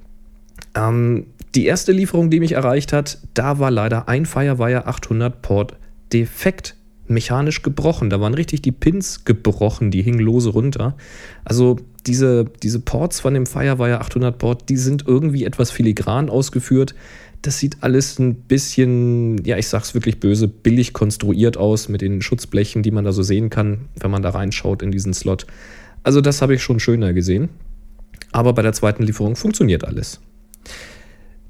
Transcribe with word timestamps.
Ähm, 0.74 1.28
die 1.54 1.68
erste 1.68 1.92
Lieferung, 1.92 2.32
die 2.32 2.40
mich 2.40 2.54
erreicht 2.54 2.94
hat, 2.94 3.20
da 3.36 3.60
war 3.60 3.70
leider 3.70 4.10
ein 4.10 4.26
Firewire 4.26 4.88
800 4.88 5.44
Port 5.44 5.76
defekt, 6.12 6.76
mechanisch 7.06 7.62
gebrochen. 7.62 8.10
Da 8.10 8.22
waren 8.22 8.34
richtig 8.34 8.64
die 8.64 8.72
Pins 8.72 9.24
gebrochen, 9.24 9.92
die 9.92 10.02
hingen 10.02 10.20
lose 10.20 10.50
runter. 10.50 10.98
Also 11.46 11.76
diese, 12.10 12.46
diese 12.64 12.80
Ports 12.80 13.20
von 13.20 13.36
dem 13.36 13.46
Firewire 13.46 14.02
800 14.02 14.38
Port, 14.38 14.68
die 14.68 14.78
sind 14.78 15.08
irgendwie 15.08 15.46
etwas 15.46 15.70
filigran 15.70 16.30
ausgeführt. 16.30 16.96
Das 17.44 17.60
sieht 17.60 17.78
alles 17.82 18.18
ein 18.18 18.34
bisschen, 18.36 19.44
ja, 19.46 19.58
ich 19.58 19.68
sag's 19.68 19.94
wirklich 19.94 20.20
böse, 20.20 20.48
billig 20.48 20.94
konstruiert 20.94 21.56
aus 21.56 21.88
mit 21.88 22.02
den 22.02 22.22
Schutzblechen, 22.24 22.82
die 22.82 22.92
man 22.92 23.06
da 23.06 23.12
so 23.12 23.22
sehen 23.22 23.52
kann, 23.52 23.86
wenn 24.00 24.10
man 24.10 24.24
da 24.24 24.32
reinschaut 24.32 24.82
in 24.82 24.92
diesen 24.92 25.14
Slot. 25.14 25.46
Also 26.02 26.20
das 26.20 26.42
habe 26.42 26.56
ich 26.56 26.64
schon 26.64 26.80
schöner 26.80 27.14
gesehen. 27.14 27.50
Aber 28.32 28.54
bei 28.54 28.64
der 28.64 28.74
zweiten 28.74 29.04
Lieferung 29.04 29.36
funktioniert 29.36 29.86
alles. 29.86 30.20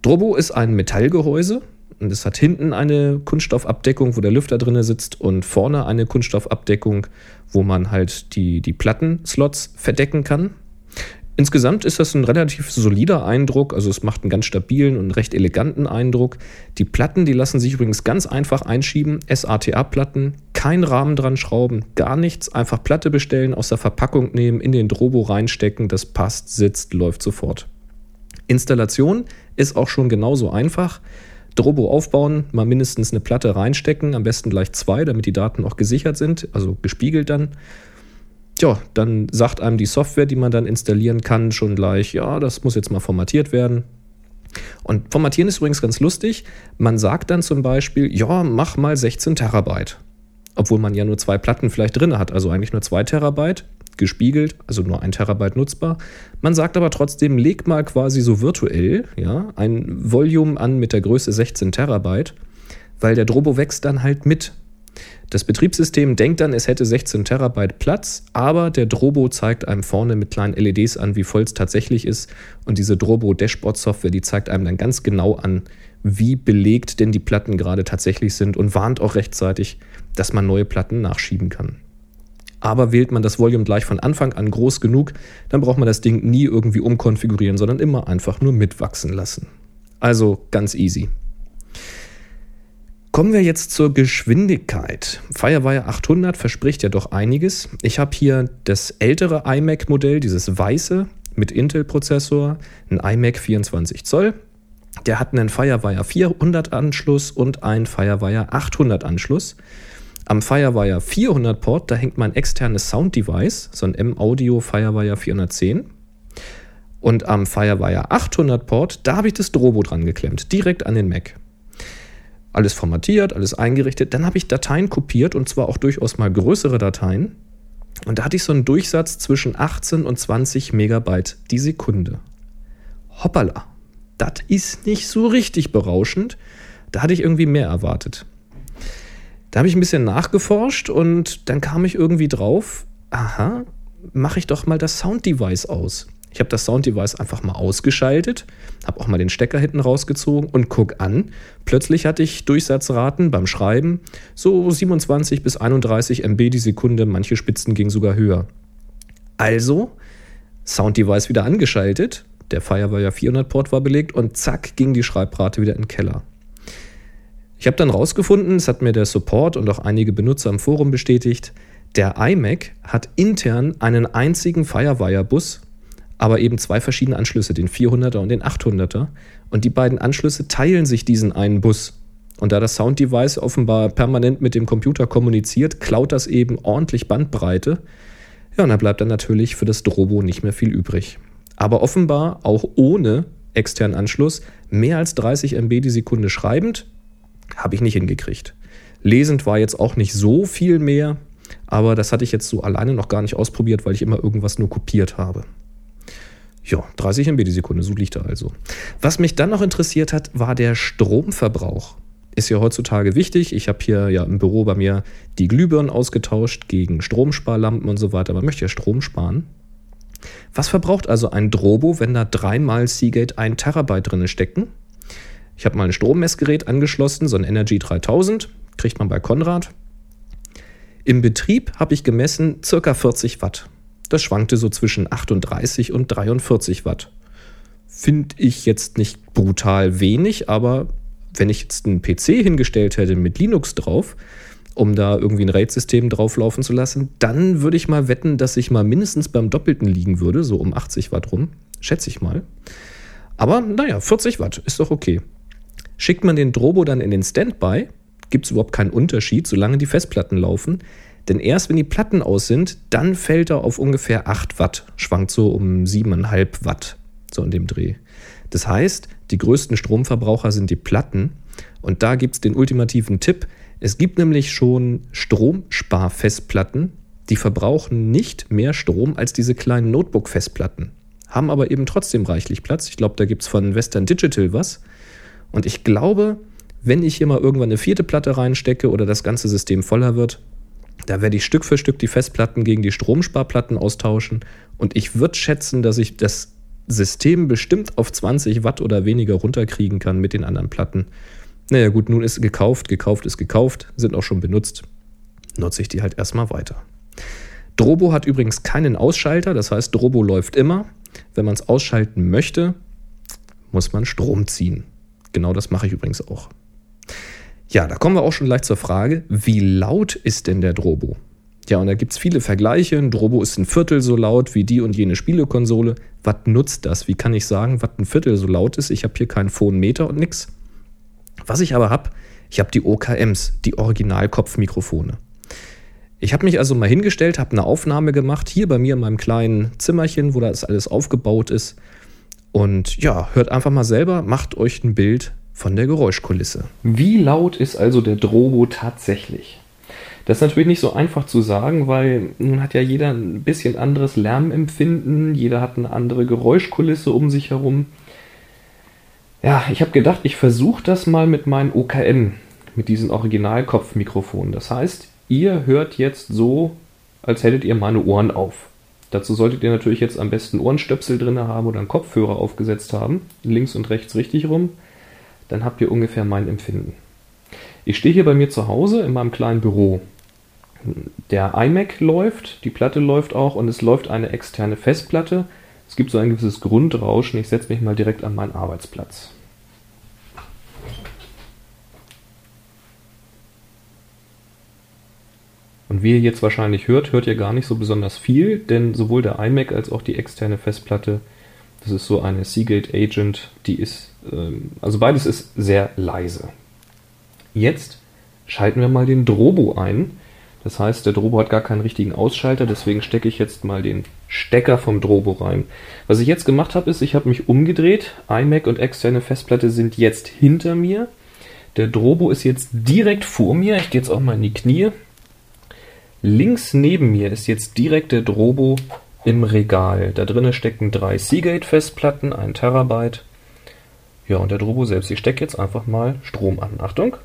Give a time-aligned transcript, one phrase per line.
[0.01, 1.61] Drobo ist ein Metallgehäuse
[1.99, 7.07] und es hat hinten eine Kunststoffabdeckung, wo der Lüfter drin sitzt und vorne eine Kunststoffabdeckung,
[7.51, 10.51] wo man halt die, die Plattenslots verdecken kann.
[11.39, 15.33] Insgesamt ist das ein relativ solider Eindruck, also es macht einen ganz stabilen und recht
[15.33, 16.37] eleganten Eindruck.
[16.77, 22.17] Die Platten, die lassen sich übrigens ganz einfach einschieben, SATA-Platten, kein Rahmen dran schrauben, gar
[22.17, 26.93] nichts, einfach Platte bestellen, aus der Verpackung nehmen, in den Drobo reinstecken, das passt, sitzt,
[26.93, 27.69] läuft sofort.
[28.47, 29.23] Installation
[29.55, 30.99] ist auch schon genauso einfach.
[31.59, 35.75] Drobo aufbauen, mal mindestens eine Platte reinstecken, am besten gleich zwei, damit die Daten auch
[35.75, 37.49] gesichert sind, also gespiegelt dann.
[38.59, 42.63] Ja, dann sagt einem die Software, die man dann installieren kann, schon gleich, ja, das
[42.63, 43.83] muss jetzt mal formatiert werden.
[44.83, 46.43] Und formatieren ist übrigens ganz lustig.
[46.77, 49.99] Man sagt dann zum Beispiel, ja, mach mal 16 Terabyte.
[50.59, 53.63] Obwohl man ja nur zwei Platten vielleicht drin hat, also eigentlich nur zwei Terabyte
[53.95, 55.97] gespiegelt, also nur ein Terabyte nutzbar.
[56.41, 60.99] Man sagt aber trotzdem, leg mal quasi so virtuell ja, ein Volume an mit der
[60.99, 62.35] Größe 16 Terabyte,
[62.99, 64.51] weil der Drobo wächst dann halt mit.
[65.29, 70.17] Das Betriebssystem denkt dann, es hätte 16 Terabyte Platz, aber der Drobo zeigt einem vorne
[70.17, 72.29] mit kleinen LEDs an, wie voll es tatsächlich ist.
[72.65, 75.61] Und diese Drobo Dashboard Software, die zeigt einem dann ganz genau an,
[76.03, 79.77] wie belegt denn die Platten gerade tatsächlich sind und warnt auch rechtzeitig,
[80.15, 81.77] dass man neue Platten nachschieben kann.
[82.61, 85.13] Aber wählt man das Volume gleich von Anfang an groß genug,
[85.47, 89.47] dann braucht man das Ding nie irgendwie umkonfigurieren, sondern immer einfach nur mitwachsen lassen.
[89.99, 91.09] Also ganz easy.
[93.11, 95.21] Kommen wir jetzt zur Geschwindigkeit.
[95.35, 97.67] Firewire 800 verspricht ja doch einiges.
[97.81, 102.57] Ich habe hier das ältere iMac-Modell, dieses weiße mit Intel-Prozessor,
[102.89, 104.35] ein iMac 24 Zoll.
[105.05, 109.55] Der hat einen Firewire 400 Anschluss und einen Firewire 800 Anschluss.
[110.29, 115.89] Am Firewire 400 Port, da hängt mein externes Sound-Device, so ein M-Audio Firewire 410.
[116.99, 121.09] Und am Firewire 800 Port, da habe ich das Drobo dran geklemmt, direkt an den
[121.09, 121.33] Mac.
[122.53, 124.13] Alles formatiert, alles eingerichtet.
[124.13, 127.35] Dann habe ich Dateien kopiert und zwar auch durchaus mal größere Dateien.
[128.05, 132.19] Und da hatte ich so einen Durchsatz zwischen 18 und 20 Megabyte die Sekunde.
[133.23, 133.65] Hoppala,
[134.19, 136.37] das ist nicht so richtig berauschend.
[136.91, 138.27] Da hatte ich irgendwie mehr erwartet.
[139.51, 143.65] Da habe ich ein bisschen nachgeforscht und dann kam ich irgendwie drauf, aha,
[144.13, 146.07] mache ich doch mal das Sound-Device aus.
[146.31, 148.45] Ich habe das Sound-Device einfach mal ausgeschaltet,
[148.85, 151.31] habe auch mal den Stecker hinten rausgezogen und guck an.
[151.65, 154.01] Plötzlich hatte ich Durchsatzraten beim Schreiben
[154.35, 158.47] so 27 bis 31 MB die Sekunde, manche Spitzen gingen sogar höher.
[159.37, 159.91] Also
[160.65, 165.75] Sound-Device wieder angeschaltet, der Firewire 400 Port war belegt und zack ging die Schreibrate wieder
[165.75, 166.21] in den Keller.
[167.59, 170.91] Ich habe dann rausgefunden, es hat mir der Support und auch einige Benutzer im Forum
[170.91, 171.51] bestätigt,
[171.97, 175.59] der iMac hat intern einen einzigen Firewire-Bus,
[176.17, 179.07] aber eben zwei verschiedene Anschlüsse, den 400er und den 800er.
[179.49, 181.99] Und die beiden Anschlüsse teilen sich diesen einen Bus.
[182.39, 187.79] Und da das Sound-Device offenbar permanent mit dem Computer kommuniziert, klaut das eben ordentlich Bandbreite.
[188.57, 191.19] Ja, und da bleibt dann natürlich für das Drobo nicht mehr viel übrig.
[191.57, 196.85] Aber offenbar auch ohne externen Anschluss mehr als 30 MB die Sekunde schreibend
[197.55, 198.55] habe ich nicht hingekriegt.
[199.01, 201.17] Lesend war jetzt auch nicht so viel mehr,
[201.67, 204.59] aber das hatte ich jetzt so alleine noch gar nicht ausprobiert, weil ich immer irgendwas
[204.59, 205.45] nur kopiert habe.
[206.63, 208.51] Ja, 30 MB die Sekunde, so liegt er also.
[209.01, 211.95] Was mich dann noch interessiert hat, war der Stromverbrauch.
[212.35, 213.53] Ist ja heutzutage wichtig.
[213.53, 215.03] Ich habe hier ja im Büro bei mir
[215.39, 218.33] die Glühbirnen ausgetauscht gegen Stromsparlampen und so weiter.
[218.33, 219.47] Man möchte ja Strom sparen.
[220.53, 224.67] Was verbraucht also ein Drobo, wenn da dreimal Seagate 1 Terabyte drin stecken?
[225.59, 228.47] Ich habe mal ein Strommessgerät angeschlossen, so ein Energy 3000,
[228.77, 229.71] kriegt man bei Konrad.
[231.03, 232.93] Im Betrieb habe ich gemessen ca.
[232.93, 233.69] 40 Watt.
[234.07, 237.11] Das schwankte so zwischen 38 und 43 Watt.
[237.87, 240.87] Finde ich jetzt nicht brutal wenig, aber
[241.35, 244.15] wenn ich jetzt einen PC hingestellt hätte mit Linux drauf,
[244.75, 248.71] um da irgendwie ein RAID-System drauflaufen zu lassen, dann würde ich mal wetten, dass ich
[248.71, 251.49] mal mindestens beim Doppelten liegen würde, so um 80 Watt rum.
[251.81, 252.43] Schätze ich mal.
[253.35, 255.19] Aber naja, 40 Watt ist doch okay.
[255.97, 257.89] Schickt man den Drobo dann in den Standby,
[258.29, 260.79] gibt es überhaupt keinen Unterschied, solange die Festplatten laufen.
[261.27, 265.31] Denn erst wenn die Platten aus sind, dann fällt er auf ungefähr 8 Watt, schwankt
[265.31, 266.97] so um 7,5 Watt,
[267.31, 267.95] so in dem Dreh.
[268.49, 271.33] Das heißt, die größten Stromverbraucher sind die Platten.
[271.81, 273.47] Und da gibt es den ultimativen Tipp.
[273.79, 276.93] Es gibt nämlich schon Stromsparfestplatten,
[277.29, 280.91] die verbrauchen nicht mehr Strom als diese kleinen Notebook-Festplatten,
[281.27, 282.89] haben aber eben trotzdem reichlich Platz.
[282.89, 284.81] Ich glaube, da gibt es von Western Digital was.
[285.51, 286.37] Und ich glaube,
[286.81, 290.39] wenn ich hier mal irgendwann eine vierte Platte reinstecke oder das ganze System voller wird,
[291.05, 294.41] da werde ich Stück für Stück die Festplatten gegen die Stromsparplatten austauschen.
[294.77, 296.53] Und ich würde schätzen, dass ich das
[296.87, 301.07] System bestimmt auf 20 Watt oder weniger runterkriegen kann mit den anderen Platten.
[301.69, 304.83] Naja gut, nun ist gekauft, gekauft ist gekauft, sind auch schon benutzt.
[305.57, 306.81] Nutze ich die halt erstmal weiter.
[307.75, 310.85] Drobo hat übrigens keinen Ausschalter, das heißt, Drobo läuft immer.
[311.35, 312.73] Wenn man es ausschalten möchte,
[313.71, 314.83] muss man Strom ziehen.
[315.33, 316.49] Genau das mache ich übrigens auch.
[317.69, 321.17] Ja, da kommen wir auch schon gleich zur Frage, wie laut ist denn der Drobo?
[321.69, 322.97] Ja, und da gibt es viele Vergleiche.
[322.97, 325.93] Ein Drobo ist ein Viertel so laut wie die und jene Spielekonsole.
[326.23, 327.07] Was nutzt das?
[327.07, 328.89] Wie kann ich sagen, was ein Viertel so laut ist?
[328.89, 330.47] Ich habe hier keinen Phonmeter und nix.
[331.45, 332.09] Was ich aber habe,
[332.49, 335.19] ich habe die OKMs, die Originalkopfmikrofone.
[336.19, 339.17] Ich habe mich also mal hingestellt, habe eine Aufnahme gemacht, hier bei mir in meinem
[339.17, 341.75] kleinen Zimmerchen, wo das alles aufgebaut ist.
[342.51, 346.65] Und ja, hört einfach mal selber, macht euch ein Bild von der Geräuschkulisse.
[346.83, 349.59] Wie laut ist also der Drobo tatsächlich?
[350.25, 353.77] Das ist natürlich nicht so einfach zu sagen, weil nun hat ja jeder ein bisschen
[353.77, 357.87] anderes Lärmempfinden, jeder hat eine andere Geräuschkulisse um sich herum.
[359.41, 362.33] Ja, ich habe gedacht, ich versuche das mal mit meinen OKM,
[362.75, 364.51] mit diesen Originalkopfmikrofonen.
[364.51, 366.77] Das heißt, ihr hört jetzt so,
[367.21, 368.68] als hättet ihr meine Ohren auf.
[369.11, 373.21] Dazu solltet ihr natürlich jetzt am besten Ohrenstöpsel drin haben oder einen Kopfhörer aufgesetzt haben,
[373.43, 374.69] links und rechts richtig rum.
[375.47, 376.93] Dann habt ihr ungefähr mein Empfinden.
[377.85, 379.99] Ich stehe hier bei mir zu Hause in meinem kleinen Büro
[381.29, 385.45] der iMac läuft, die Platte läuft auch und es läuft eine externe Festplatte.
[385.87, 387.39] Es gibt so ein gewisses Grundrauschen.
[387.39, 389.31] Ich setze mich mal direkt an meinen Arbeitsplatz.
[395.89, 399.23] Und wie ihr jetzt wahrscheinlich hört, hört ihr gar nicht so besonders viel, denn sowohl
[399.23, 401.19] der iMac als auch die externe Festplatte,
[401.81, 406.49] das ist so eine Seagate Agent, die ist, ähm, also beides ist sehr leise.
[407.55, 407.97] Jetzt
[408.45, 410.11] schalten wir mal den Drobo ein.
[410.63, 414.03] Das heißt, der Drobo hat gar keinen richtigen Ausschalter, deswegen stecke ich jetzt mal den
[414.27, 415.63] Stecker vom Drobo rein.
[416.05, 418.11] Was ich jetzt gemacht habe, ist, ich habe mich umgedreht.
[418.29, 421.07] iMac und externe Festplatte sind jetzt hinter mir.
[421.77, 423.77] Der Drobo ist jetzt direkt vor mir.
[423.77, 424.89] Ich gehe jetzt auch mal in die Knie.
[426.21, 428.75] Links neben mir ist jetzt direkt der Drobo
[429.23, 430.11] im Regal.
[430.13, 433.23] Da drinnen stecken drei Seagate-Festplatten, ein Terabyte.
[434.27, 435.09] Ja, und der Drobo selbst.
[435.11, 436.71] Ich stecke jetzt einfach mal Strom an.
[436.79, 437.15] Achtung.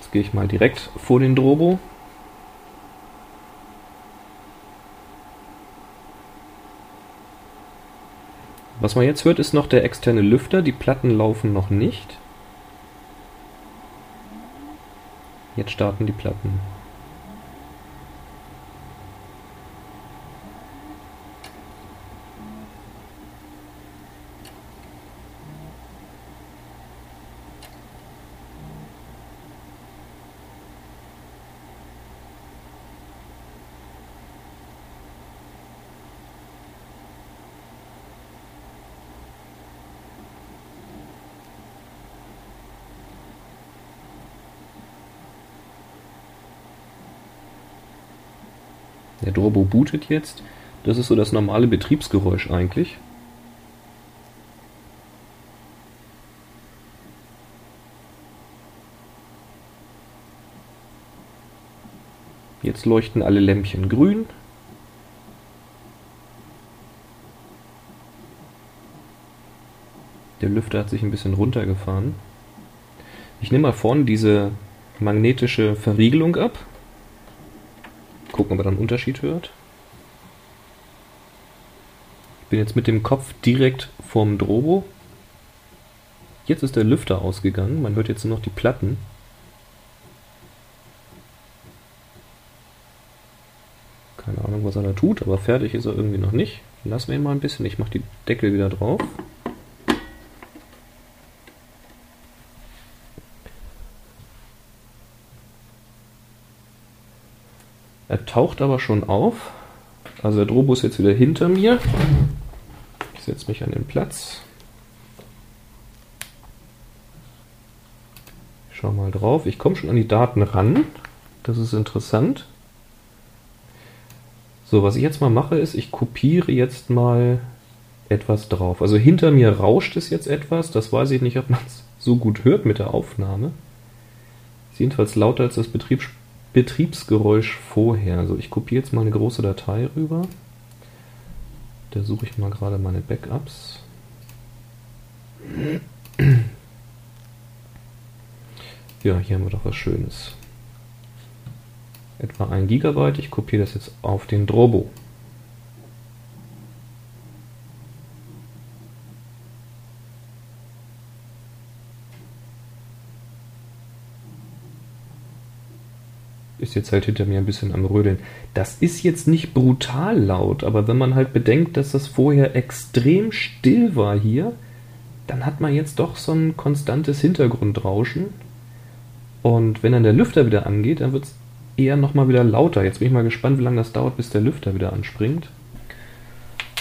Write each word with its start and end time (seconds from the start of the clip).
Jetzt 0.00 0.12
gehe 0.12 0.22
ich 0.22 0.32
mal 0.32 0.48
direkt 0.48 0.90
vor 0.96 1.20
den 1.20 1.36
Drobo. 1.36 1.78
Was 8.80 8.94
man 8.94 9.04
jetzt 9.04 9.24
hört, 9.24 9.38
ist 9.38 9.54
noch 9.54 9.66
der 9.66 9.84
externe 9.84 10.20
Lüfter. 10.20 10.62
Die 10.62 10.72
Platten 10.72 11.10
laufen 11.10 11.52
noch 11.52 11.70
nicht. 11.70 12.18
Jetzt 15.56 15.72
starten 15.72 16.06
die 16.06 16.12
Platten. 16.12 16.60
Der 49.22 49.32
Drobo 49.32 49.64
bootet 49.64 50.08
jetzt. 50.08 50.42
Das 50.84 50.98
ist 50.98 51.08
so 51.08 51.16
das 51.16 51.32
normale 51.32 51.66
Betriebsgeräusch 51.66 52.50
eigentlich. 52.50 52.96
Jetzt 62.62 62.86
leuchten 62.86 63.22
alle 63.22 63.40
Lämpchen 63.40 63.88
grün. 63.88 64.26
Der 70.40 70.48
Lüfter 70.48 70.80
hat 70.80 70.90
sich 70.90 71.02
ein 71.02 71.10
bisschen 71.10 71.34
runtergefahren. 71.34 72.14
Ich 73.40 73.50
nehme 73.50 73.62
mal 73.62 73.72
vorne 73.72 74.04
diese 74.04 74.52
magnetische 75.00 75.76
Verriegelung 75.76 76.36
ab 76.36 76.58
gucken, 78.38 78.52
ob 78.52 78.60
er 78.60 78.64
dann 78.64 78.74
einen 78.74 78.82
Unterschied 78.82 79.20
hört. 79.22 79.50
Ich 82.42 82.48
bin 82.50 82.60
jetzt 82.60 82.76
mit 82.76 82.86
dem 82.86 83.02
Kopf 83.02 83.34
direkt 83.44 83.90
vorm 84.06 84.38
Drobo. 84.38 84.84
Jetzt 86.46 86.62
ist 86.62 86.76
der 86.76 86.84
Lüfter 86.84 87.20
ausgegangen. 87.20 87.82
Man 87.82 87.96
hört 87.96 88.08
jetzt 88.08 88.24
nur 88.24 88.36
noch 88.36 88.42
die 88.42 88.50
Platten. 88.50 88.96
Keine 94.16 94.44
Ahnung, 94.44 94.64
was 94.64 94.76
er 94.76 94.82
da 94.82 94.92
tut, 94.92 95.20
aber 95.20 95.36
fertig 95.36 95.74
ist 95.74 95.86
er 95.86 95.94
irgendwie 95.94 96.18
noch 96.18 96.32
nicht. 96.32 96.60
Lassen 96.84 97.08
wir 97.08 97.16
ihn 97.16 97.22
mal 97.22 97.32
ein 97.32 97.40
bisschen. 97.40 97.66
Ich 97.66 97.78
mache 97.78 97.90
die 97.90 98.02
Deckel 98.28 98.54
wieder 98.54 98.70
drauf. 98.70 99.00
Er 108.08 108.24
taucht 108.24 108.62
aber 108.62 108.80
schon 108.80 109.04
auf. 109.04 109.50
Also 110.22 110.38
der 110.38 110.46
Drobo 110.46 110.72
ist 110.72 110.82
jetzt 110.82 110.98
wieder 110.98 111.12
hinter 111.12 111.48
mir. 111.48 111.78
Ich 113.14 113.22
setze 113.22 113.48
mich 113.48 113.62
an 113.62 113.70
den 113.70 113.84
Platz. 113.84 114.40
Ich 118.72 118.78
schau 118.78 118.92
mal 118.92 119.10
drauf. 119.10 119.44
Ich 119.46 119.58
komme 119.58 119.76
schon 119.76 119.90
an 119.90 119.96
die 119.96 120.08
Daten 120.08 120.42
ran. 120.42 120.84
Das 121.42 121.58
ist 121.58 121.74
interessant. 121.74 122.46
So, 124.64 124.82
was 124.82 124.96
ich 124.96 125.02
jetzt 125.02 125.20
mal 125.20 125.30
mache, 125.30 125.56
ist, 125.56 125.74
ich 125.74 125.90
kopiere 125.90 126.52
jetzt 126.52 126.90
mal 126.90 127.40
etwas 128.08 128.48
drauf. 128.48 128.82
Also 128.82 128.96
hinter 128.96 129.30
mir 129.30 129.58
rauscht 129.58 129.96
es 129.96 130.10
jetzt 130.10 130.26
etwas. 130.26 130.70
Das 130.70 130.92
weiß 130.92 131.10
ich 131.10 131.22
nicht, 131.22 131.38
ob 131.38 131.50
man 131.50 131.60
es 131.66 131.84
so 131.98 132.16
gut 132.16 132.44
hört 132.44 132.64
mit 132.64 132.78
der 132.78 132.94
Aufnahme. 132.94 133.52
Ist 134.72 134.80
jedenfalls 134.80 135.14
lauter 135.14 135.44
als 135.44 135.56
das 135.56 135.68
Betriebsspiel. 135.68 136.17
Betriebsgeräusch 136.52 137.56
vorher. 137.56 138.18
Also 138.18 138.36
ich 138.36 138.50
kopiere 138.50 138.82
jetzt 138.82 138.92
mal 138.92 139.02
eine 139.02 139.10
große 139.10 139.42
Datei 139.42 139.88
rüber. 139.94 140.22
Da 141.90 142.02
suche 142.02 142.26
ich 142.26 142.38
mal 142.38 142.50
gerade 142.50 142.78
meine 142.78 143.00
Backups. 143.00 143.80
Ja, 149.02 149.18
hier 149.18 149.36
haben 149.36 149.44
wir 149.44 149.50
doch 149.50 149.64
was 149.64 149.76
Schönes. 149.76 150.32
Etwa 152.18 152.48
1 152.48 152.68
GB. 152.68 153.12
Ich 153.18 153.30
kopiere 153.30 153.62
das 153.62 153.74
jetzt 153.74 153.92
auf 154.02 154.26
den 154.26 154.46
Drobo. 154.46 154.90
Ist 166.68 166.74
jetzt 166.74 166.92
halt 166.92 167.06
hinter 167.06 167.24
mir 167.24 167.38
ein 167.38 167.46
bisschen 167.46 167.72
am 167.72 167.84
Rödeln. 167.84 168.18
Das 168.54 168.76
ist 168.80 169.02
jetzt 169.02 169.26
nicht 169.26 169.54
brutal 169.54 170.18
laut, 170.18 170.64
aber 170.64 170.86
wenn 170.88 170.98
man 170.98 171.14
halt 171.14 171.32
bedenkt, 171.32 171.76
dass 171.76 171.92
das 171.92 172.06
vorher 172.06 172.54
extrem 172.54 173.32
still 173.32 173.96
war 173.96 174.18
hier, 174.18 174.52
dann 175.26 175.44
hat 175.44 175.60
man 175.60 175.74
jetzt 175.74 175.98
doch 175.98 176.16
so 176.16 176.32
ein 176.32 176.56
konstantes 176.56 177.20
Hintergrundrauschen. 177.20 178.26
Und 179.42 179.82
wenn 179.82 179.92
dann 179.92 180.02
der 180.02 180.12
Lüfter 180.12 180.46
wieder 180.46 180.66
angeht, 180.66 181.00
dann 181.00 181.12
wird 181.12 181.24
es 181.24 181.34
eher 181.76 181.96
nochmal 181.96 182.28
wieder 182.28 182.44
lauter. 182.44 182.82
Jetzt 182.84 182.98
bin 182.98 183.08
ich 183.08 183.14
mal 183.14 183.24
gespannt, 183.24 183.58
wie 183.58 183.62
lange 183.62 183.76
das 183.76 183.92
dauert, 183.92 184.16
bis 184.16 184.30
der 184.30 184.40
Lüfter 184.40 184.74
wieder 184.74 184.92
anspringt. 184.92 185.48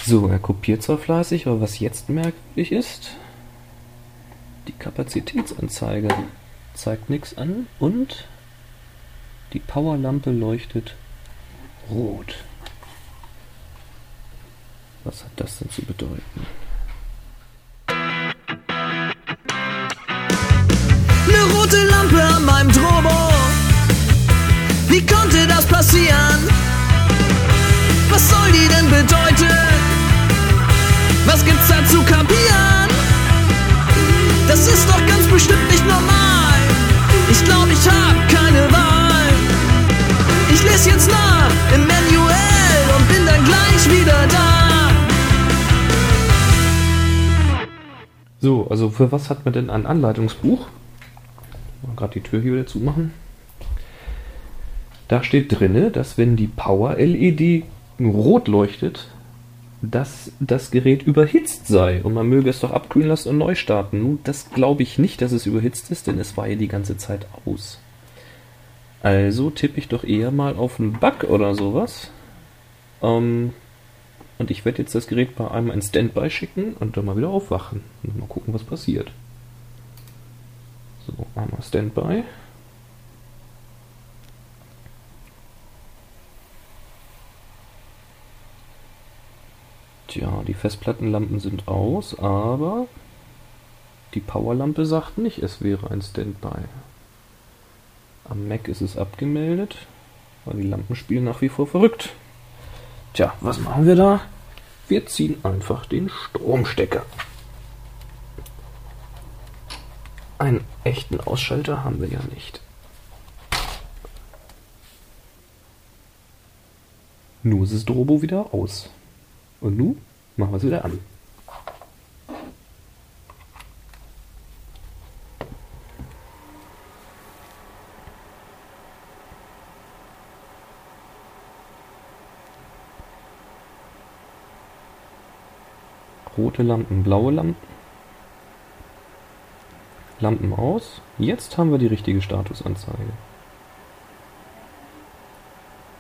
So, 0.04 0.28
er 0.28 0.40
kopiert 0.40 0.84
zwar 0.84 0.98
fleißig, 0.98 1.48
aber 1.48 1.62
was 1.62 1.80
jetzt 1.80 2.10
merkwürdig 2.10 2.72
ist, 2.72 3.12
die 4.68 4.74
Kapazitätsanzeige 4.74 6.08
zeigt 6.74 7.10
nichts 7.10 7.38
an 7.38 7.68
und 7.80 8.28
die 9.54 9.60
Powerlampe 9.60 10.32
leuchtet 10.32 10.96
rot. 11.90 12.36
Was 15.04 15.24
hat 15.24 15.32
das 15.38 15.60
denn 15.60 15.70
zu 15.70 15.84
bedeuten? 15.84 16.46
Eine 21.28 21.44
rote 21.54 21.84
Lampe 21.86 22.22
an 22.22 22.46
meinem 22.46 22.72
Drobo. 22.72 23.32
Wie 24.90 25.06
konnte 25.06 25.48
das 25.48 25.66
passieren? 25.66 26.50
Was 28.10 28.30
soll 28.30 28.52
die 28.52 28.68
denn 28.68 28.90
bedeuten? 28.90 29.58
Was 31.26 31.44
gibt's 31.46 31.68
da 31.68 31.86
zu 31.86 32.02
kapieren? 32.04 32.90
Das 34.48 34.68
ist 34.68 34.88
doch 34.90 35.06
ganz 35.06 35.28
bestimmt 35.28 35.70
nicht 35.70 35.86
normal. 35.86 36.60
Ich 37.30 37.44
glaube, 37.44 37.72
ich 37.72 37.90
hab 37.90 38.07
jetzt 40.88 41.10
nach 41.10 41.52
im 41.76 41.82
Manuell 41.82 42.84
und 42.98 43.08
bin 43.08 43.26
dann 43.26 43.44
gleich 43.46 43.90
wieder 43.90 44.28
da. 44.28 44.48
So, 48.40 48.68
also 48.70 48.90
für 48.90 49.12
was 49.12 49.30
hat 49.30 49.46
man 49.46 49.54
denn 49.54 49.70
ein 49.70 49.86
Anleitungsbuch? 49.86 50.68
Mal 51.86 51.96
gerade 51.96 52.14
die 52.14 52.22
Tür 52.22 52.42
hier 52.42 52.54
wieder 52.54 52.68
zumachen. 52.68 53.14
Da 55.08 55.24
steht 55.24 55.58
drinne, 55.60 55.92
dass 55.92 56.18
wenn 56.18 56.36
die 56.36 56.48
Power-LED 56.48 57.64
rot 58.00 58.48
leuchtet, 58.48 59.08
dass 59.82 60.32
das 60.40 60.72
Gerät 60.72 61.04
überhitzt 61.04 61.68
sei 61.68 62.04
und 62.04 62.14
man 62.14 62.28
möge 62.28 62.50
es 62.50 62.60
doch 62.60 62.72
abkühlen 62.72 63.10
lassen 63.10 63.30
und 63.30 63.38
neu 63.38 63.56
starten. 63.56 64.02
Nun, 64.02 64.20
das 64.24 64.50
glaube 64.50 64.84
ich 64.84 64.98
nicht, 64.98 65.22
dass 65.22 65.32
es 65.32 65.46
überhitzt 65.46 65.92
ist, 65.92 66.08
denn 66.08 66.20
es 66.20 66.36
war 66.36 66.48
ja 66.48 66.56
die 66.56 66.68
ganze 66.68 66.98
Zeit 66.98 67.28
aus. 67.46 67.80
Also 69.02 69.50
tippe 69.50 69.80
ich 69.80 69.88
doch 69.88 70.04
eher 70.04 70.32
mal 70.32 70.56
auf 70.56 70.80
einen 70.80 70.94
Bug 70.94 71.24
oder 71.26 71.56
sowas. 71.56 72.12
Ähm, 73.02 73.54
und 74.38 74.52
ich 74.52 74.66
werde 74.66 74.80
jetzt 74.80 74.96
das 74.96 75.08
Gerät 75.08 75.36
bei 75.36 75.50
einmal 75.50 75.76
in 75.76 75.82
Standby 75.82 76.30
schicken 76.30 76.74
und 76.74 76.98
dann 76.98 77.06
mal 77.06 77.18
wieder 77.18 77.30
aufwachen. 77.30 77.84
Und 78.04 78.20
mal 78.20 78.28
gucken, 78.28 78.54
was 78.54 78.64
passiert. 78.64 79.12
So, 81.06 81.14
einmal 81.36 81.62
Standby. 81.62 82.24
Tja, 90.08 90.44
die 90.48 90.54
Festplattenlampen 90.54 91.40
sind 91.40 91.68
aus, 91.68 92.18
aber 92.18 92.88
die 94.14 94.22
Powerlampe 94.22 94.86
sagt 94.86 95.18
nicht, 95.18 95.40
es 95.40 95.62
wäre 95.62 95.92
ein 95.92 96.02
Standby. 96.02 96.64
Am 98.30 98.48
Mac 98.48 98.68
ist 98.68 98.82
es 98.82 98.98
abgemeldet, 98.98 99.78
weil 100.46 100.58
die 100.58 100.68
Lampen 100.68 100.96
spielen 100.96 101.24
nach 101.24 101.42
wie 101.42 101.50
vor 101.50 101.68
verrückt. 101.68 102.10
Tja, 103.14 103.34
was 103.42 103.60
machen 103.60 103.86
wir 103.86 103.96
da? 103.96 104.22
Wir 104.88 105.06
ziehen 105.06 105.38
einfach 105.44 105.86
den 105.86 106.10
Stromstecker. 106.10 107.06
Einen 110.38 110.64
echten 110.84 111.20
Ausschalter 111.20 111.84
haben 111.84 112.00
wir 112.00 112.10
ja 112.10 112.20
nicht. 112.34 112.62
Nur 117.44 117.64
ist 117.64 117.74
das 117.74 117.86
Drobo 117.86 118.22
wieder 118.22 118.54
aus. 118.54 118.90
Und 119.62 119.78
nun 119.78 119.98
machen 120.36 120.52
wir 120.52 120.58
es 120.58 120.64
wieder 120.64 120.86
an. 120.86 121.00
Rote 136.38 136.64
Lampen, 136.64 137.04
blaue 137.04 137.32
Lampen. 137.32 137.78
Lampen 140.20 140.54
aus. 140.54 141.02
Jetzt 141.18 141.58
haben 141.58 141.72
wir 141.72 141.78
die 141.78 141.88
richtige 141.88 142.22
Statusanzeige. 142.22 143.14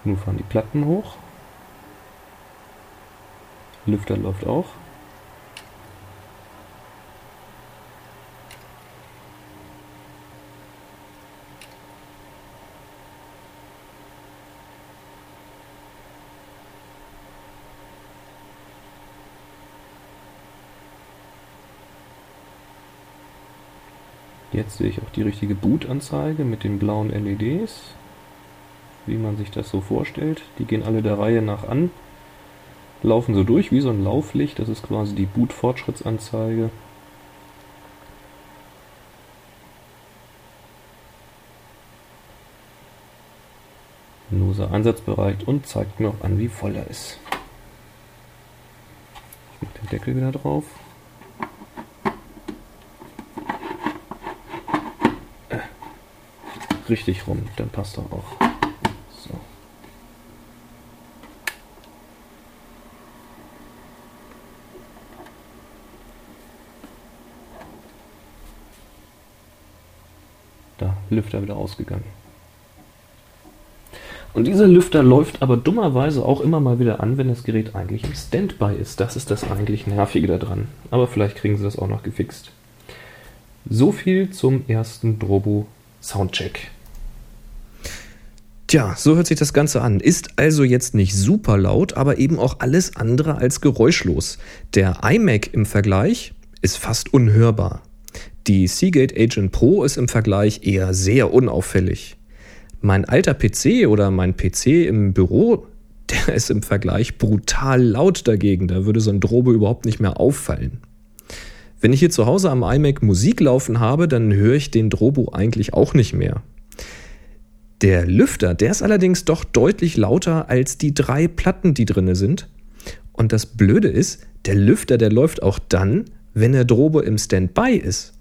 Nun 0.03 0.17
fahren 0.17 0.37
die 0.37 0.43
Platten 0.43 0.85
hoch. 0.85 1.15
Lüfter 3.85 4.17
läuft 4.17 4.45
auch. 4.45 4.65
Jetzt 24.53 24.77
sehe 24.77 24.89
ich 24.89 25.01
auch 25.01 25.09
die 25.09 25.23
richtige 25.23 25.55
Boot-Anzeige 25.55 26.43
mit 26.45 26.63
den 26.63 26.79
blauen 26.79 27.09
LEDs, 27.09 27.93
wie 29.05 29.17
man 29.17 29.37
sich 29.37 29.51
das 29.51 29.69
so 29.69 29.81
vorstellt. 29.81 30.41
Die 30.59 30.65
gehen 30.65 30.83
alle 30.83 31.01
der 31.01 31.19
Reihe 31.19 31.41
nach 31.41 31.67
an 31.67 31.91
laufen 33.03 33.35
so 33.35 33.43
durch 33.43 33.71
wie 33.71 33.81
so 33.81 33.89
ein 33.89 34.03
Lauflicht. 34.03 34.59
Das 34.59 34.69
ist 34.69 34.83
quasi 34.83 35.15
die 35.15 35.25
Boot-Fortschrittsanzeige. 35.25 36.69
Nuser 44.29 44.71
einsatzbereit 44.71 45.47
und 45.47 45.67
zeigt 45.67 45.99
mir 45.99 46.09
auch 46.09 46.21
an, 46.21 46.37
wie 46.37 46.49
voll 46.49 46.75
er 46.75 46.87
ist. 46.87 47.17
Ich 49.55 49.67
mache 49.67 49.79
den 49.79 49.89
Deckel 49.89 50.15
wieder 50.15 50.31
drauf. 50.31 50.65
Richtig 56.89 57.27
rum, 57.27 57.43
dann 57.57 57.69
passt 57.69 57.97
er 57.97 58.03
auch. 58.11 58.47
Lüfter 71.09 71.41
wieder 71.41 71.55
ausgegangen. 71.55 72.03
Und 74.33 74.45
dieser 74.45 74.67
Lüfter 74.67 75.01
läuft 75.01 75.41
aber 75.41 75.57
dummerweise 75.57 76.23
auch 76.23 76.41
immer 76.41 76.59
mal 76.59 76.79
wieder 76.79 77.01
an, 77.01 77.17
wenn 77.17 77.27
das 77.27 77.43
Gerät 77.43 77.75
eigentlich 77.75 78.03
im 78.03 78.13
Standby 78.13 78.75
ist. 78.79 78.99
Das 78.99 79.15
ist 79.15 79.31
das 79.31 79.49
eigentlich 79.49 79.87
Nervige 79.87 80.27
daran. 80.27 80.67
Aber 80.91 81.07
vielleicht 81.07 81.37
kriegen 81.37 81.57
sie 81.57 81.63
das 81.63 81.79
auch 81.79 81.87
noch 81.87 82.03
gefixt. 82.03 82.51
So 83.67 83.91
viel 83.91 84.29
zum 84.29 84.63
ersten 84.67 85.17
Drobo 85.17 85.65
Soundcheck. 86.01 86.69
Tja, 88.67 88.95
so 88.97 89.15
hört 89.15 89.27
sich 89.27 89.39
das 89.39 89.53
Ganze 89.53 89.81
an. 89.81 90.01
Ist 90.01 90.31
also 90.35 90.65
jetzt 90.65 90.93
nicht 90.93 91.15
super 91.15 91.57
laut, 91.57 91.95
aber 91.95 92.17
eben 92.17 92.37
auch 92.37 92.59
alles 92.59 92.97
andere 92.97 93.37
als 93.37 93.61
geräuschlos. 93.61 94.39
Der 94.73 94.99
iMac 95.09 95.53
im 95.53 95.65
Vergleich 95.65 96.33
ist 96.61 96.77
fast 96.77 97.13
unhörbar. 97.13 97.81
Die 98.45 98.67
Seagate 98.67 99.15
Agent 99.15 99.53
Pro 99.53 99.85
ist 99.85 99.95
im 99.95 100.09
Vergleich 100.09 100.67
eher 100.67 100.93
sehr 100.93 101.33
unauffällig. 101.33 102.17
Mein 102.81 103.05
alter 103.05 103.33
PC 103.33 103.87
oder 103.87 104.11
mein 104.11 104.35
PC 104.35 104.85
im 104.85 105.13
Büro, 105.13 105.65
der 106.09 106.35
ist 106.35 106.49
im 106.49 106.61
Vergleich 106.61 107.17
brutal 107.17 107.81
laut 107.81 108.27
dagegen. 108.27 108.67
Da 108.67 108.85
würde 108.85 108.99
so 108.99 109.11
ein 109.11 109.21
Drobe 109.21 109.53
überhaupt 109.53 109.85
nicht 109.85 110.01
mehr 110.01 110.19
auffallen. 110.19 110.81
Wenn 111.79 111.93
ich 111.93 112.01
hier 112.01 112.09
zu 112.09 112.25
Hause 112.25 112.49
am 112.49 112.63
iMac 112.63 113.01
Musik 113.01 113.39
laufen 113.39 113.79
habe, 113.79 114.09
dann 114.09 114.33
höre 114.33 114.55
ich 114.55 114.71
den 114.71 114.89
Drobo 114.89 115.29
eigentlich 115.31 115.73
auch 115.73 115.93
nicht 115.93 116.11
mehr. 116.11 116.41
Der 117.81 118.07
Lüfter, 118.07 118.55
der 118.55 118.71
ist 118.71 118.81
allerdings 118.81 119.25
doch 119.25 119.43
deutlich 119.43 119.97
lauter 119.97 120.49
als 120.49 120.79
die 120.79 120.95
drei 120.95 121.27
Platten, 121.27 121.75
die 121.75 121.85
drinne 121.85 122.15
sind. 122.15 122.47
Und 123.13 123.31
das 123.31 123.45
Blöde 123.45 123.87
ist, 123.87 124.25
der 124.45 124.55
Lüfter, 124.55 124.97
der 124.97 125.11
läuft 125.11 125.43
auch 125.43 125.59
dann, 125.59 126.05
wenn 126.33 126.53
der 126.53 126.65
Drobo 126.65 127.01
im 127.01 127.17
Standby 127.17 127.75
ist. 127.77 128.13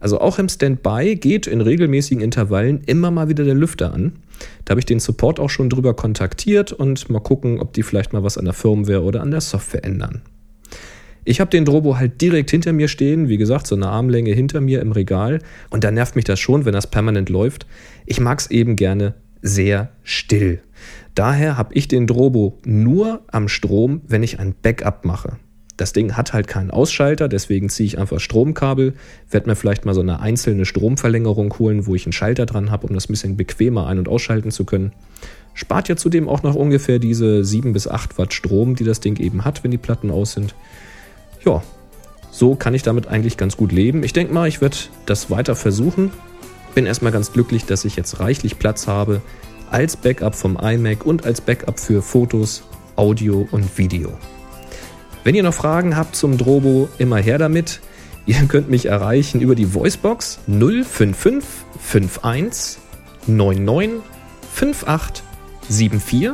Also 0.00 0.20
auch 0.20 0.38
im 0.38 0.48
Standby 0.48 1.16
geht 1.16 1.46
in 1.46 1.60
regelmäßigen 1.60 2.22
Intervallen 2.22 2.82
immer 2.86 3.10
mal 3.10 3.28
wieder 3.28 3.44
der 3.44 3.54
Lüfter 3.54 3.94
an. 3.94 4.14
Da 4.64 4.72
habe 4.72 4.80
ich 4.80 4.86
den 4.86 5.00
Support 5.00 5.40
auch 5.40 5.50
schon 5.50 5.70
drüber 5.70 5.94
kontaktiert 5.94 6.72
und 6.72 7.08
mal 7.08 7.20
gucken, 7.20 7.60
ob 7.60 7.72
die 7.72 7.82
vielleicht 7.82 8.12
mal 8.12 8.24
was 8.24 8.38
an 8.38 8.44
der 8.44 8.54
Firmware 8.54 9.02
oder 9.02 9.22
an 9.22 9.30
der 9.30 9.40
Software 9.40 9.84
ändern. 9.84 10.22
Ich 11.28 11.40
habe 11.40 11.50
den 11.50 11.64
Drobo 11.64 11.98
halt 11.98 12.20
direkt 12.20 12.52
hinter 12.52 12.72
mir 12.72 12.86
stehen, 12.86 13.28
wie 13.28 13.36
gesagt, 13.36 13.66
so 13.66 13.74
eine 13.74 13.88
Armlänge 13.88 14.30
hinter 14.30 14.60
mir 14.60 14.80
im 14.80 14.92
Regal. 14.92 15.40
Und 15.70 15.82
da 15.82 15.90
nervt 15.90 16.14
mich 16.14 16.24
das 16.24 16.38
schon, 16.38 16.64
wenn 16.64 16.72
das 16.72 16.86
permanent 16.86 17.30
läuft. 17.30 17.66
Ich 18.06 18.20
mag 18.20 18.38
es 18.38 18.48
eben 18.48 18.76
gerne 18.76 19.14
sehr 19.42 19.90
still. 20.04 20.60
Daher 21.16 21.58
habe 21.58 21.74
ich 21.74 21.88
den 21.88 22.06
Drobo 22.06 22.58
nur 22.64 23.22
am 23.26 23.48
Strom, 23.48 24.02
wenn 24.06 24.22
ich 24.22 24.38
ein 24.38 24.54
Backup 24.62 25.04
mache. 25.04 25.36
Das 25.76 25.92
Ding 25.92 26.16
hat 26.16 26.32
halt 26.32 26.46
keinen 26.46 26.70
Ausschalter, 26.70 27.28
deswegen 27.28 27.70
ziehe 27.70 27.88
ich 27.88 27.98
einfach 27.98 28.20
Stromkabel, 28.20 28.94
werde 29.28 29.50
mir 29.50 29.56
vielleicht 29.56 29.84
mal 29.84 29.94
so 29.94 30.02
eine 30.02 30.20
einzelne 30.20 30.64
Stromverlängerung 30.64 31.58
holen, 31.58 31.86
wo 31.86 31.96
ich 31.96 32.06
einen 32.06 32.12
Schalter 32.12 32.46
dran 32.46 32.70
habe, 32.70 32.86
um 32.86 32.94
das 32.94 33.08
ein 33.08 33.12
bisschen 33.12 33.36
bequemer 33.36 33.88
ein- 33.88 33.98
und 33.98 34.08
ausschalten 34.08 34.52
zu 34.52 34.64
können. 34.64 34.92
Spart 35.54 35.88
ja 35.88 35.96
zudem 35.96 36.28
auch 36.28 36.44
noch 36.44 36.54
ungefähr 36.54 37.00
diese 37.00 37.44
7 37.44 37.72
bis 37.72 37.88
8 37.88 38.16
Watt 38.16 38.32
Strom, 38.32 38.76
die 38.76 38.84
das 38.84 39.00
Ding 39.00 39.18
eben 39.18 39.44
hat, 39.44 39.64
wenn 39.64 39.72
die 39.72 39.76
Platten 39.76 40.12
aus 40.12 40.32
sind. 40.32 40.54
Ja, 41.46 41.62
so 42.30 42.54
kann 42.56 42.74
ich 42.74 42.82
damit 42.82 43.06
eigentlich 43.06 43.36
ganz 43.36 43.56
gut 43.56 43.72
leben. 43.72 44.02
Ich 44.02 44.12
denke 44.12 44.34
mal, 44.34 44.48
ich 44.48 44.60
werde 44.60 44.76
das 45.06 45.30
weiter 45.30 45.54
versuchen. 45.54 46.10
Bin 46.74 46.84
erstmal 46.84 47.12
ganz 47.12 47.32
glücklich, 47.32 47.64
dass 47.64 47.84
ich 47.84 47.96
jetzt 47.96 48.20
reichlich 48.20 48.58
Platz 48.58 48.86
habe 48.86 49.22
als 49.70 49.96
Backup 49.96 50.34
vom 50.34 50.58
iMac 50.60 51.06
und 51.06 51.24
als 51.24 51.40
Backup 51.40 51.80
für 51.80 52.02
Fotos, 52.02 52.64
Audio 52.96 53.48
und 53.50 53.78
Video. 53.78 54.12
Wenn 55.24 55.34
ihr 55.34 55.42
noch 55.42 55.54
Fragen 55.54 55.96
habt 55.96 56.14
zum 56.14 56.36
Drobo, 56.36 56.88
immer 56.98 57.16
her 57.16 57.38
damit. 57.38 57.80
Ihr 58.26 58.44
könnt 58.48 58.68
mich 58.68 58.86
erreichen 58.86 59.40
über 59.40 59.54
die 59.54 59.72
Voicebox 59.72 60.40
055 60.48 61.44
51 61.92 62.82
99 63.28 64.02
58 64.56 65.24
74 65.68 66.32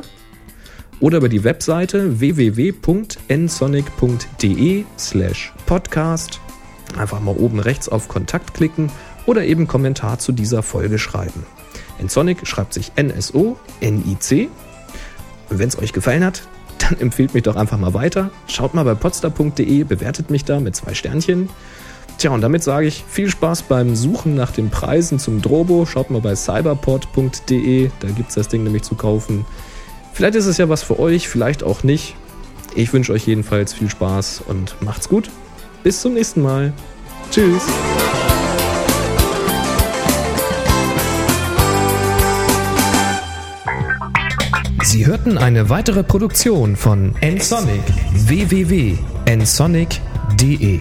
oder 1.02 1.18
über 1.18 1.28
die 1.28 1.44
Webseite 1.44 2.20
www.nsonic.de 2.20 4.84
slash 4.98 5.52
podcast. 5.66 6.40
Einfach 6.96 7.20
mal 7.20 7.36
oben 7.36 7.58
rechts 7.58 7.90
auf 7.90 8.08
Kontakt 8.08 8.54
klicken 8.54 8.90
oder 9.26 9.44
eben 9.44 9.66
Kommentar 9.66 10.20
zu 10.20 10.32
dieser 10.32 10.62
Folge 10.62 10.98
schreiben. 10.98 11.44
Nsonic 12.00 12.46
schreibt 12.46 12.72
sich 12.72 12.92
N-S-O-N-I-C. 12.94 14.48
Wenn 15.50 15.68
es 15.68 15.78
euch 15.78 15.92
gefallen 15.92 16.24
hat, 16.24 16.48
dann 16.78 16.98
empfehlt 17.00 17.34
mich 17.34 17.42
doch 17.42 17.56
einfach 17.56 17.78
mal 17.78 17.92
weiter. 17.94 18.30
Schaut 18.46 18.74
mal 18.74 18.84
bei 18.84 18.94
podstar.de, 18.94 19.82
bewertet 19.84 20.30
mich 20.30 20.44
da 20.44 20.60
mit 20.60 20.76
zwei 20.76 20.94
Sternchen. 20.94 21.48
Tja, 22.18 22.30
und 22.30 22.42
damit 22.42 22.62
sage 22.62 22.86
ich 22.86 23.02
viel 23.08 23.28
Spaß 23.28 23.62
beim 23.62 23.96
Suchen 23.96 24.36
nach 24.36 24.52
den 24.52 24.70
Preisen 24.70 25.18
zum 25.18 25.42
Drobo. 25.42 25.84
Schaut 25.84 26.10
mal 26.10 26.20
bei 26.20 26.36
cyberport.de, 26.36 27.90
da 27.98 28.08
gibt 28.08 28.28
es 28.28 28.36
das 28.36 28.46
Ding 28.46 28.62
nämlich 28.62 28.82
zu 28.82 28.94
kaufen. 28.94 29.44
Vielleicht 30.12 30.34
ist 30.34 30.46
es 30.46 30.58
ja 30.58 30.68
was 30.68 30.82
für 30.82 30.98
euch, 30.98 31.28
vielleicht 31.28 31.62
auch 31.62 31.82
nicht. 31.82 32.14
Ich 32.74 32.92
wünsche 32.92 33.12
euch 33.12 33.26
jedenfalls 33.26 33.72
viel 33.72 33.90
Spaß 33.90 34.42
und 34.46 34.76
macht's 34.80 35.08
gut. 35.08 35.30
Bis 35.82 36.00
zum 36.00 36.14
nächsten 36.14 36.42
Mal. 36.42 36.72
Tschüss. 37.30 37.62
Sie 44.84 45.06
hörten 45.06 45.38
eine 45.38 45.70
weitere 45.70 46.02
Produktion 46.02 46.76
von 46.76 47.14
nsonic 47.22 47.80
www.nsonic.de 48.12 50.80